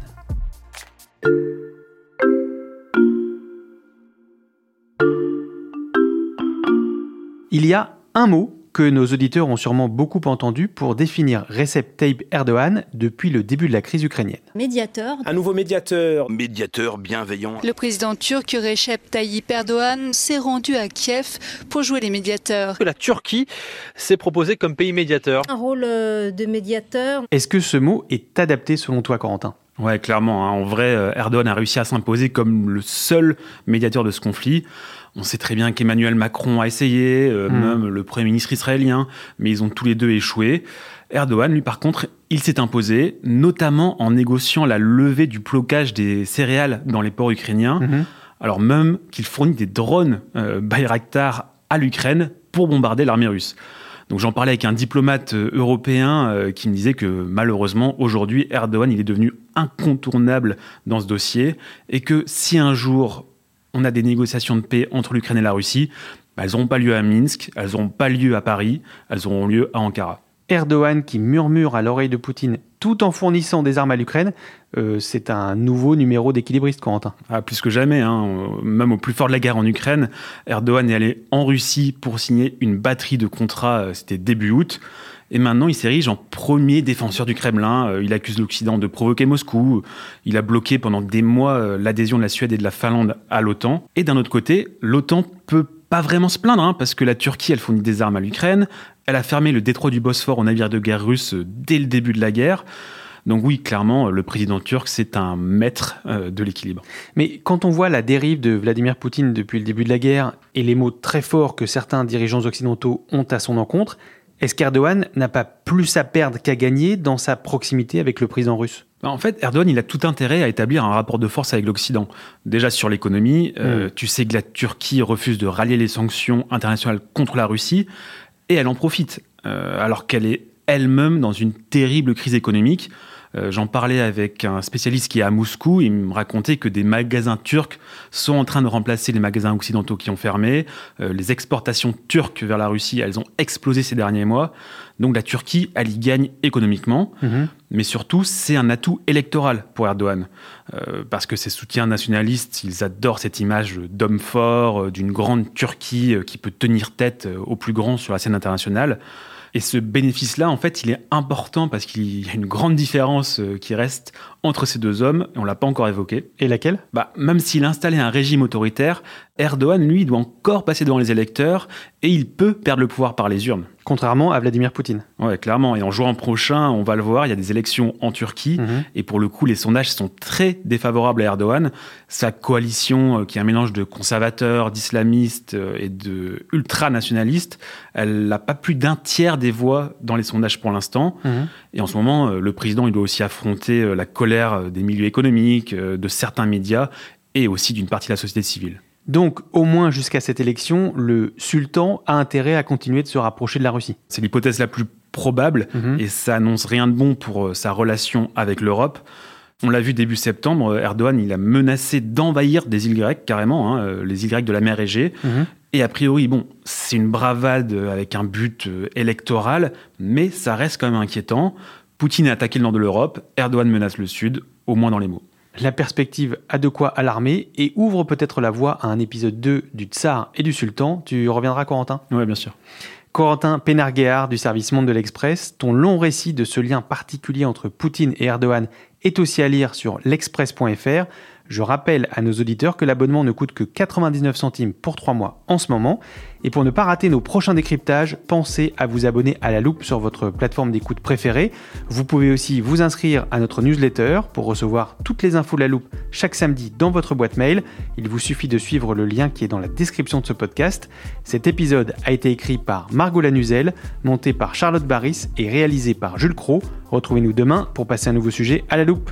Il 7.51 7.65
y 7.65 7.73
a 7.73 7.97
un 8.13 8.27
mot 8.27 8.56
que 8.77 8.87
nos 8.87 9.07
auditeurs 9.07 9.47
ont 9.49 9.55
sûrement 9.57 9.89
beaucoup 9.89 10.21
entendu 10.25 10.67
pour 10.67 10.93
définir 10.93 11.47
Recep 11.49 11.97
Tayyip 11.97 12.25
Erdogan 12.31 12.83
depuis 12.93 13.31
le 13.31 13.41
début 13.41 13.67
de 13.67 13.73
la 13.73 13.81
crise 13.81 14.03
ukrainienne. 14.03 14.37
Médiateur. 14.53 15.17
Un 15.25 15.33
nouveau 15.33 15.55
médiateur. 15.55 16.29
Médiateur 16.29 16.99
bienveillant. 16.99 17.55
Le 17.63 17.73
président 17.73 18.13
turc 18.13 18.51
Recep 18.55 19.09
Tayyip 19.09 19.49
Erdogan 19.49 20.13
s'est 20.13 20.37
rendu 20.37 20.75
à 20.75 20.89
Kiev 20.89 21.39
pour 21.71 21.81
jouer 21.81 22.01
les 22.01 22.11
médiateurs. 22.11 22.75
La 22.79 22.93
Turquie 22.93 23.47
s'est 23.95 24.15
proposée 24.15 24.57
comme 24.57 24.75
pays 24.75 24.93
médiateur. 24.93 25.41
Un 25.49 25.55
rôle 25.55 25.83
euh, 25.83 26.29
de 26.29 26.45
médiateur. 26.45 27.23
Est-ce 27.31 27.47
que 27.47 27.59
ce 27.59 27.77
mot 27.77 28.05
est 28.11 28.37
adapté 28.37 28.77
selon 28.77 29.01
toi, 29.01 29.17
Corentin? 29.17 29.55
Ouais, 29.79 29.99
clairement. 29.99 30.47
hein. 30.47 30.51
En 30.51 30.63
vrai, 30.65 30.95
euh, 30.95 31.11
Erdogan 31.15 31.47
a 31.47 31.53
réussi 31.53 31.79
à 31.79 31.83
s'imposer 31.83 32.29
comme 32.29 32.69
le 32.69 32.81
seul 32.81 33.37
médiateur 33.67 34.03
de 34.03 34.09
ce 34.11 34.19
conflit. 34.19 34.65
On 35.19 35.23
sait 35.23 35.37
très 35.39 35.55
bien 35.55 35.71
qu'Emmanuel 35.71 36.13
Macron 36.15 36.61
a 36.61 36.67
essayé, 36.67 37.27
euh, 37.29 37.49
Mm. 37.49 37.59
même 37.59 37.87
le 37.87 38.03
Premier 38.03 38.25
ministre 38.25 38.53
israélien, 38.53 39.07
mais 39.39 39.49
ils 39.49 39.63
ont 39.63 39.69
tous 39.69 39.83
les 39.85 39.95
deux 39.95 40.11
échoué. 40.11 40.63
Erdogan, 41.09 41.51
lui, 41.51 41.61
par 41.61 41.79
contre, 41.79 42.07
il 42.29 42.41
s'est 42.41 42.59
imposé, 42.59 43.17
notamment 43.23 44.01
en 44.01 44.11
négociant 44.11 44.65
la 44.65 44.77
levée 44.77 45.25
du 45.27 45.39
blocage 45.39 45.93
des 45.93 46.23
céréales 46.25 46.81
dans 46.85 47.01
les 47.01 47.11
ports 47.11 47.31
ukrainiens, 47.31 47.79
Mhm. 47.79 48.05
alors 48.41 48.59
même 48.59 48.97
qu'il 49.11 49.25
fournit 49.25 49.55
des 49.55 49.65
drones 49.65 50.21
euh, 50.35 50.59
Bayraktar 50.61 51.47
à 51.69 51.77
l'Ukraine 51.77 52.29
pour 52.51 52.67
bombarder 52.67 53.03
l'armée 53.05 53.27
russe. 53.27 53.55
Donc 54.09 54.19
j'en 54.19 54.31
parlais 54.31 54.51
avec 54.51 54.63
un 54.65 54.71
diplomate 54.71 55.33
euh, 55.33 55.49
européen 55.53 56.29
euh, 56.29 56.51
qui 56.51 56.69
me 56.69 56.73
disait 56.73 56.93
que 56.93 57.05
malheureusement 57.05 57.99
aujourd'hui 57.99 58.47
Erdogan 58.51 58.89
il 58.91 58.99
est 59.01 59.03
devenu 59.03 59.33
incontournable 59.55 60.57
dans 60.85 60.99
ce 60.99 61.07
dossier 61.07 61.55
et 61.89 62.01
que 62.01 62.23
si 62.25 62.57
un 62.57 62.73
jour 62.73 63.25
on 63.73 63.83
a 63.83 63.91
des 63.91 64.03
négociations 64.03 64.55
de 64.55 64.61
paix 64.61 64.87
entre 64.91 65.13
l'Ukraine 65.13 65.37
et 65.37 65.41
la 65.41 65.51
Russie, 65.51 65.89
bah, 66.35 66.43
elles 66.43 66.51
n'auront 66.51 66.67
pas 66.67 66.77
lieu 66.77 66.95
à 66.95 67.01
Minsk, 67.01 67.51
elles 67.55 67.71
n'auront 67.71 67.89
pas 67.89 68.09
lieu 68.09 68.35
à 68.35 68.41
Paris, 68.41 68.81
elles 69.09 69.25
auront 69.27 69.47
lieu 69.47 69.69
à 69.73 69.79
Ankara. 69.79 70.21
Erdogan 70.49 71.03
qui 71.03 71.19
murmure 71.19 71.75
à 71.75 71.81
l'oreille 71.81 72.09
de 72.09 72.17
Poutine 72.17 72.57
tout 72.79 73.03
en 73.03 73.11
fournissant 73.11 73.63
des 73.63 73.77
armes 73.77 73.91
à 73.91 73.95
l'Ukraine, 73.95 74.33
euh, 74.77 74.99
c'est 74.99 75.29
un 75.29 75.55
nouveau 75.55 75.95
numéro 75.95 76.31
d'équilibriste, 76.31 76.79
Corentin. 76.79 77.15
Ah, 77.29 77.41
plus 77.41 77.59
que 77.59 77.69
jamais, 77.69 78.01
hein. 78.01 78.49
Même 78.63 78.91
au 78.91 78.97
plus 78.97 79.13
fort 79.13 79.27
de 79.27 79.31
la 79.31 79.39
guerre 79.39 79.57
en 79.57 79.65
Ukraine, 79.65 80.09
Erdogan 80.45 80.89
est 80.89 80.93
allé 80.93 81.23
en 81.31 81.43
Russie 81.43 81.91
pour 81.91 82.19
signer 82.19 82.57
une 82.61 82.77
batterie 82.77 83.17
de 83.17 83.27
contrats, 83.27 83.79
euh, 83.79 83.93
c'était 83.93 84.17
début 84.17 84.51
août. 84.51 84.79
Et 85.29 85.39
maintenant, 85.39 85.67
il 85.67 85.75
s'érige 85.75 86.07
en 86.07 86.15
premier 86.15 86.81
défenseur 86.81 87.25
du 87.25 87.35
Kremlin. 87.35 87.89
Euh, 87.89 88.03
Il 88.03 88.13
accuse 88.13 88.39
l'Occident 88.39 88.77
de 88.77 88.87
provoquer 88.87 89.25
Moscou. 89.25 89.83
Il 90.25 90.37
a 90.37 90.41
bloqué 90.41 90.79
pendant 90.79 91.01
des 91.01 91.21
mois 91.21 91.53
euh, 91.53 91.77
l'adhésion 91.77 92.17
de 92.17 92.23
la 92.23 92.29
Suède 92.29 92.53
et 92.53 92.57
de 92.57 92.63
la 92.63 92.71
Finlande 92.71 93.17
à 93.29 93.41
l'OTAN. 93.41 93.83
Et 93.95 94.03
d'un 94.03 94.15
autre 94.15 94.29
côté, 94.29 94.67
l'OTAN 94.81 95.23
peut 95.45 95.65
pas 95.89 96.01
vraiment 96.01 96.29
se 96.29 96.39
plaindre, 96.39 96.63
hein, 96.63 96.73
parce 96.73 96.95
que 96.95 97.05
la 97.05 97.15
Turquie, 97.15 97.51
elle 97.51 97.59
fournit 97.59 97.81
des 97.81 98.01
armes 98.01 98.15
à 98.15 98.19
l'Ukraine. 98.19 98.67
Elle 99.05 99.15
a 99.15 99.23
fermé 99.23 99.51
le 99.51 99.61
détroit 99.61 99.89
du 99.89 99.99
Bosphore 99.99 100.39
aux 100.39 100.43
navires 100.43 100.69
de 100.69 100.79
guerre 100.79 101.05
russes 101.05 101.33
euh, 101.33 101.45
dès 101.45 101.79
le 101.79 101.85
début 101.85 102.13
de 102.13 102.21
la 102.21 102.31
guerre. 102.31 102.65
Donc 103.25 103.43
oui, 103.43 103.59
clairement, 103.59 104.09
le 104.09 104.23
président 104.23 104.61
turc, 104.61 104.87
c'est 104.87 105.17
un 105.17 105.35
maître 105.35 105.97
de 106.05 106.43
l'équilibre. 106.45 106.81
Mais 107.17 107.41
quand 107.43 107.65
on 107.65 107.69
voit 107.69 107.89
la 107.89 108.01
dérive 108.01 108.39
de 108.39 108.51
Vladimir 108.51 108.95
Poutine 108.95 109.33
depuis 109.33 109.59
le 109.59 109.65
début 109.65 109.83
de 109.83 109.89
la 109.89 109.99
guerre 109.99 110.35
et 110.55 110.63
les 110.63 110.75
mots 110.75 110.91
très 110.91 111.21
forts 111.21 111.57
que 111.57 111.65
certains 111.65 112.05
dirigeants 112.05 112.45
occidentaux 112.45 113.05
ont 113.11 113.25
à 113.29 113.39
son 113.39 113.57
encontre, 113.57 113.97
Est-ce 114.39 114.53
qu'Erdogan 114.53 115.07
n'a 115.15 115.29
pas 115.29 115.43
plus 115.43 115.97
à 115.97 116.03
perdre 116.03 116.39
qu'à 116.39 116.55
gagner 116.55 116.95
dans 116.95 117.17
sa 117.17 117.35
proximité 117.35 117.99
avec 117.99 118.21
le 118.21 118.27
président 118.27 118.57
russe? 118.57 118.85
Bah, 119.01 119.09
en 119.09 119.17
fait, 119.17 119.37
Erdogan, 119.41 119.69
il 119.69 119.79
a 119.79 119.83
tout 119.83 119.99
intérêt 120.03 120.43
à 120.43 120.47
établir 120.47 120.85
un 120.85 120.89
rapport 120.89 121.19
de 121.19 121.27
force 121.27 121.53
avec 121.53 121.65
l'Occident. 121.65 122.07
Déjà 122.45 122.69
sur 122.69 122.89
l'économie, 122.89 123.53
euh, 123.59 123.87
mm. 123.87 123.91
tu 123.91 124.07
sais 124.07 124.25
que 124.25 124.33
la 124.33 124.41
Turquie 124.41 125.01
refuse 125.01 125.37
de 125.37 125.47
rallier 125.47 125.77
les 125.77 125.87
sanctions 125.87 126.47
internationales 126.51 126.99
contre 127.13 127.35
la 127.35 127.45
Russie, 127.45 127.87
et 128.49 128.55
elle 128.55 128.67
en 128.67 128.75
profite, 128.75 129.21
euh, 129.45 129.79
alors 129.83 130.07
qu'elle 130.07 130.25
est 130.25 130.45
elle-même 130.67 131.19
dans 131.19 131.31
une 131.31 131.53
terrible 131.53 132.13
crise 132.13 132.35
économique. 132.35 132.89
Euh, 133.35 133.51
j'en 133.51 133.67
parlais 133.67 133.99
avec 133.99 134.45
un 134.45 134.61
spécialiste 134.61 135.11
qui 135.11 135.19
est 135.19 135.23
à 135.23 135.31
Moscou. 135.31 135.81
Il 135.81 135.91
me 135.91 136.13
racontait 136.13 136.57
que 136.57 136.69
des 136.69 136.83
magasins 136.83 137.37
turcs 137.37 137.79
sont 138.11 138.35
en 138.35 138.45
train 138.45 138.61
de 138.61 138.67
remplacer 138.67 139.11
les 139.11 139.19
magasins 139.19 139.53
occidentaux 139.53 139.97
qui 139.97 140.09
ont 140.09 140.15
fermé. 140.15 140.65
Euh, 140.99 141.13
les 141.13 141.31
exportations 141.31 141.93
turques 142.07 142.43
vers 142.43 142.57
la 142.57 142.67
Russie, 142.67 142.99
elles 142.99 143.19
ont 143.19 143.25
explosé 143.37 143.83
ces 143.83 143.95
derniers 143.95 144.25
mois. 144.25 144.53
Donc 144.99 145.15
la 145.15 145.21
Turquie, 145.21 145.69
elle 145.75 145.89
y 145.89 145.99
gagne 145.99 146.31
économiquement, 146.41 147.11
mhm. 147.21 147.49
mais 147.69 147.83
surtout 147.83 148.23
c'est 148.23 148.55
un 148.55 148.71
atout 148.71 148.99
électoral 149.05 149.65
pour 149.75 149.85
Erdogan, 149.85 150.27
euh, 150.73 151.03
parce 151.07 151.27
que 151.27 151.35
ses 151.35 151.51
soutiens 151.51 151.85
nationalistes, 151.85 152.63
ils 152.63 152.83
adorent 152.83 153.19
cette 153.19 153.39
image 153.39 153.79
d'homme 153.91 154.17
fort, 154.17 154.91
d'une 154.91 155.11
grande 155.11 155.53
Turquie 155.53 156.15
qui 156.25 156.39
peut 156.39 156.49
tenir 156.49 156.91
tête 156.91 157.27
aux 157.45 157.55
plus 157.55 157.73
grands 157.73 157.97
sur 157.97 158.11
la 158.11 158.17
scène 158.17 158.33
internationale. 158.33 158.97
Et 159.57 159.59
ce 159.59 159.79
bénéfice-là, 159.79 160.51
en 160.51 160.57
fait, 160.57 160.83
il 160.83 160.91
est 160.91 161.07
important 161.09 161.67
parce 161.67 161.87
qu'il 161.87 162.23
y 162.23 162.29
a 162.29 162.33
une 162.33 162.45
grande 162.45 162.75
différence 162.75 163.39
euh, 163.39 163.57
qui 163.57 163.73
reste 163.73 164.13
entre 164.47 164.65
ces 164.65 164.79
deux 164.79 165.01
hommes, 165.01 165.27
et 165.35 165.39
on 165.39 165.45
l'a 165.45 165.55
pas 165.55 165.67
encore 165.67 165.87
évoqué. 165.87 166.31
Et 166.39 166.47
laquelle? 166.47 166.79
Bah, 166.93 167.11
Même 167.15 167.39
s'il 167.39 167.65
installait 167.65 167.99
un 167.99 168.09
régime 168.09 168.41
autoritaire, 168.41 169.03
Erdogan, 169.37 169.87
lui, 169.87 170.05
doit 170.05 170.17
encore 170.17 170.65
passer 170.65 170.83
devant 170.85 170.97
les 170.97 171.11
électeurs 171.11 171.67
et 172.01 172.09
il 172.09 172.27
peut 172.27 172.53
perdre 172.53 172.81
le 172.81 172.87
pouvoir 172.87 173.15
par 173.15 173.29
les 173.29 173.47
urnes. 173.47 173.65
Contrairement 173.83 174.33
à 174.33 174.39
Vladimir 174.39 174.73
Poutine. 174.73 175.03
Ouais, 175.17 175.37
clairement. 175.37 175.75
Et 175.75 175.81
en 175.81 175.91
juin 175.91 176.13
prochain, 176.13 176.69
on 176.69 176.83
va 176.83 176.97
le 176.97 177.01
voir, 177.01 177.25
il 177.25 177.29
y 177.29 177.31
a 177.31 177.37
des 177.37 177.51
élections 177.51 177.95
en 178.01 178.11
Turquie. 178.11 178.57
Mhm. 178.59 178.83
Et 178.95 179.03
pour 179.03 179.19
le 179.19 179.29
coup, 179.29 179.45
les 179.45 179.55
sondages 179.55 179.91
sont 179.91 180.09
très 180.09 180.59
défavorables 180.65 181.21
à 181.21 181.25
Erdogan. 181.25 181.71
Sa 182.09 182.31
coalition, 182.33 183.21
euh, 183.21 183.25
qui 183.25 183.37
est 183.37 183.41
un 183.41 183.45
mélange 183.45 183.71
de 183.71 183.83
conservateurs, 183.85 184.71
d'islamistes 184.71 185.53
euh, 185.53 185.77
et 185.79 185.87
de 185.87 186.45
ultranationalistes, 186.51 187.59
elle 187.93 188.27
n'a 188.27 188.39
pas 188.39 188.55
plus 188.55 188.75
d'un 188.75 188.97
tiers 188.97 189.37
des 189.37 189.51
voix 189.51 189.93
dans 190.01 190.17
les 190.17 190.23
sondages 190.23 190.59
pour 190.59 190.71
l'instant. 190.71 191.15
Mhm. 191.23 191.47
Et 191.73 191.79
en 191.81 191.87
ce 191.87 191.95
moment, 191.95 192.27
euh, 192.27 192.39
le 192.41 192.51
président, 192.51 192.87
il 192.87 192.93
doit 192.93 193.03
aussi 193.03 193.23
affronter 193.23 193.95
la 193.95 194.05
colère 194.05 194.36
des 194.71 194.83
milieux 194.83 195.05
économiques, 195.05 195.73
de 195.75 196.07
certains 196.07 196.45
médias 196.45 196.89
et 197.35 197.47
aussi 197.47 197.73
d'une 197.73 197.87
partie 197.87 198.07
de 198.07 198.13
la 198.13 198.17
société 198.17 198.41
civile. 198.41 198.81
Donc, 199.07 199.39
au 199.53 199.63
moins 199.63 199.89
jusqu'à 199.89 200.19
cette 200.19 200.39
élection, 200.39 200.93
le 200.95 201.33
sultan 201.37 202.01
a 202.07 202.15
intérêt 202.15 202.55
à 202.55 202.63
continuer 202.63 203.03
de 203.03 203.07
se 203.07 203.17
rapprocher 203.17 203.57
de 203.59 203.63
la 203.63 203.71
Russie. 203.71 203.95
C'est 204.09 204.21
l'hypothèse 204.21 204.59
la 204.59 204.67
plus 204.67 204.83
probable 205.13 205.67
mhm. 205.73 205.97
et 205.99 206.07
ça 206.07 206.35
annonce 206.35 206.65
rien 206.65 206.87
de 206.87 206.91
bon 206.91 207.15
pour 207.15 207.47
euh, 207.47 207.53
sa 207.53 207.71
relation 207.71 208.29
avec 208.35 208.59
l'Europe. 208.59 208.99
On 209.63 209.69
l'a 209.69 209.79
vu 209.79 209.93
début 209.93 210.17
septembre, 210.17 210.73
euh, 210.73 210.81
Erdogan 210.81 211.19
il 211.19 211.31
a 211.31 211.37
menacé 211.37 212.01
d'envahir 212.01 212.65
des 212.65 212.87
îles 212.87 212.97
grecques 212.97 213.25
carrément, 213.25 213.75
hein, 213.75 213.81
euh, 213.81 214.05
les 214.05 214.25
îles 214.25 214.29
grecques 214.29 214.45
de 214.45 214.53
la 214.53 214.61
mer 214.61 214.79
Égée. 214.79 215.13
Mhm. 215.23 215.45
Et 215.73 215.83
a 215.83 215.87
priori, 215.87 216.27
bon, 216.27 216.45
c'est 216.63 216.95
une 216.95 217.09
bravade 217.09 217.73
avec 217.73 218.15
un 218.15 218.23
but 218.23 218.69
électoral, 218.95 219.73
mais 219.99 220.29
ça 220.29 220.55
reste 220.55 220.79
quand 220.79 220.89
même 220.89 220.99
inquiétant. 220.99 221.55
Poutine 221.97 222.27
a 222.27 222.33
attaqué 222.33 222.59
le 222.59 222.63
nord 222.63 222.71
de 222.71 222.77
l'Europe, 222.77 223.19
Erdogan 223.37 223.67
menace 223.69 223.97
le 223.97 224.05
sud, 224.05 224.43
au 224.67 224.75
moins 224.75 224.91
dans 224.91 224.99
les 224.99 225.07
mots. 225.07 225.23
La 225.59 225.71
perspective 225.71 226.37
a 226.47 226.59
de 226.59 226.67
quoi 226.67 226.89
alarmer 226.89 227.49
et 227.55 227.73
ouvre 227.75 228.03
peut-être 228.03 228.41
la 228.41 228.51
voie 228.51 228.77
à 228.81 228.87
un 228.87 228.99
épisode 228.99 229.39
2 229.39 229.63
du 229.73 229.85
Tsar 229.85 230.31
et 230.35 230.43
du 230.43 230.53
Sultan. 230.53 231.01
Tu 231.03 231.27
reviendras, 231.27 231.65
Corentin? 231.65 232.01
Oui, 232.11 232.23
bien 232.27 232.35
sûr. 232.35 232.53
Corentin 233.11 233.57
Pénarguéard 233.57 234.27
du 234.27 234.37
service 234.37 234.71
Monde 234.71 234.85
de 234.85 234.91
l'Express, 234.91 235.57
ton 235.57 235.73
long 235.73 235.97
récit 235.97 236.33
de 236.33 236.43
ce 236.43 236.59
lien 236.59 236.81
particulier 236.81 237.45
entre 237.45 237.67
Poutine 237.67 238.13
et 238.17 238.25
Erdogan 238.25 238.67
est 239.01 239.17
aussi 239.17 239.41
à 239.41 239.47
lire 239.47 239.73
sur 239.73 239.99
l'express.fr. 240.05 241.05
Je 241.47 241.61
rappelle 241.61 242.07
à 242.11 242.21
nos 242.21 242.33
auditeurs 242.33 242.77
que 242.77 242.85
l'abonnement 242.85 243.23
ne 243.23 243.31
coûte 243.31 243.51
que 243.51 243.63
99 243.63 244.35
centimes 244.35 244.73
pour 244.73 244.95
3 244.95 245.13
mois 245.13 245.43
en 245.47 245.57
ce 245.57 245.71
moment. 245.71 245.99
Et 246.43 246.49
pour 246.49 246.63
ne 246.63 246.69
pas 246.69 246.83
rater 246.83 247.09
nos 247.09 247.21
prochains 247.21 247.53
décryptages, 247.53 248.17
pensez 248.27 248.73
à 248.77 248.85
vous 248.85 249.05
abonner 249.05 249.37
à 249.41 249.51
la 249.51 249.61
loupe 249.61 249.83
sur 249.83 249.99
votre 249.99 250.29
plateforme 250.29 250.71
d'écoute 250.71 250.99
préférée. 250.99 251.51
Vous 251.89 252.05
pouvez 252.05 252.31
aussi 252.31 252.61
vous 252.61 252.81
inscrire 252.81 253.25
à 253.31 253.39
notre 253.39 253.61
newsletter 253.61 254.21
pour 254.33 254.45
recevoir 254.45 254.97
toutes 255.03 255.23
les 255.23 255.35
infos 255.35 255.55
de 255.55 255.61
la 255.61 255.67
loupe 255.67 255.87
chaque 256.11 256.35
samedi 256.35 256.71
dans 256.77 256.91
votre 256.91 257.15
boîte 257.15 257.37
mail. 257.37 257.63
Il 257.97 258.07
vous 258.07 258.19
suffit 258.19 258.47
de 258.47 258.57
suivre 258.57 258.93
le 258.93 259.05
lien 259.05 259.29
qui 259.29 259.43
est 259.43 259.47
dans 259.47 259.59
la 259.59 259.67
description 259.67 260.21
de 260.21 260.25
ce 260.25 260.33
podcast. 260.33 260.89
Cet 261.23 261.47
épisode 261.47 261.93
a 262.05 262.11
été 262.11 262.31
écrit 262.31 262.57
par 262.57 262.87
Margot 262.91 263.21
Lanuzel, 263.21 263.73
monté 264.03 264.33
par 264.33 264.55
Charlotte 264.55 264.85
Barris 264.85 265.27
et 265.37 265.49
réalisé 265.49 265.93
par 265.93 266.17
Jules 266.17 266.35
Cro. 266.35 266.61
Retrouvez-nous 266.91 267.33
demain 267.33 267.67
pour 267.73 267.87
passer 267.87 268.09
un 268.09 268.13
nouveau 268.13 268.31
sujet 268.31 268.63
à 268.69 268.77
la 268.77 268.85
loupe. 268.85 269.11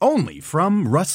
only 0.00 0.40
from 0.40 0.86
Rust 0.88 1.14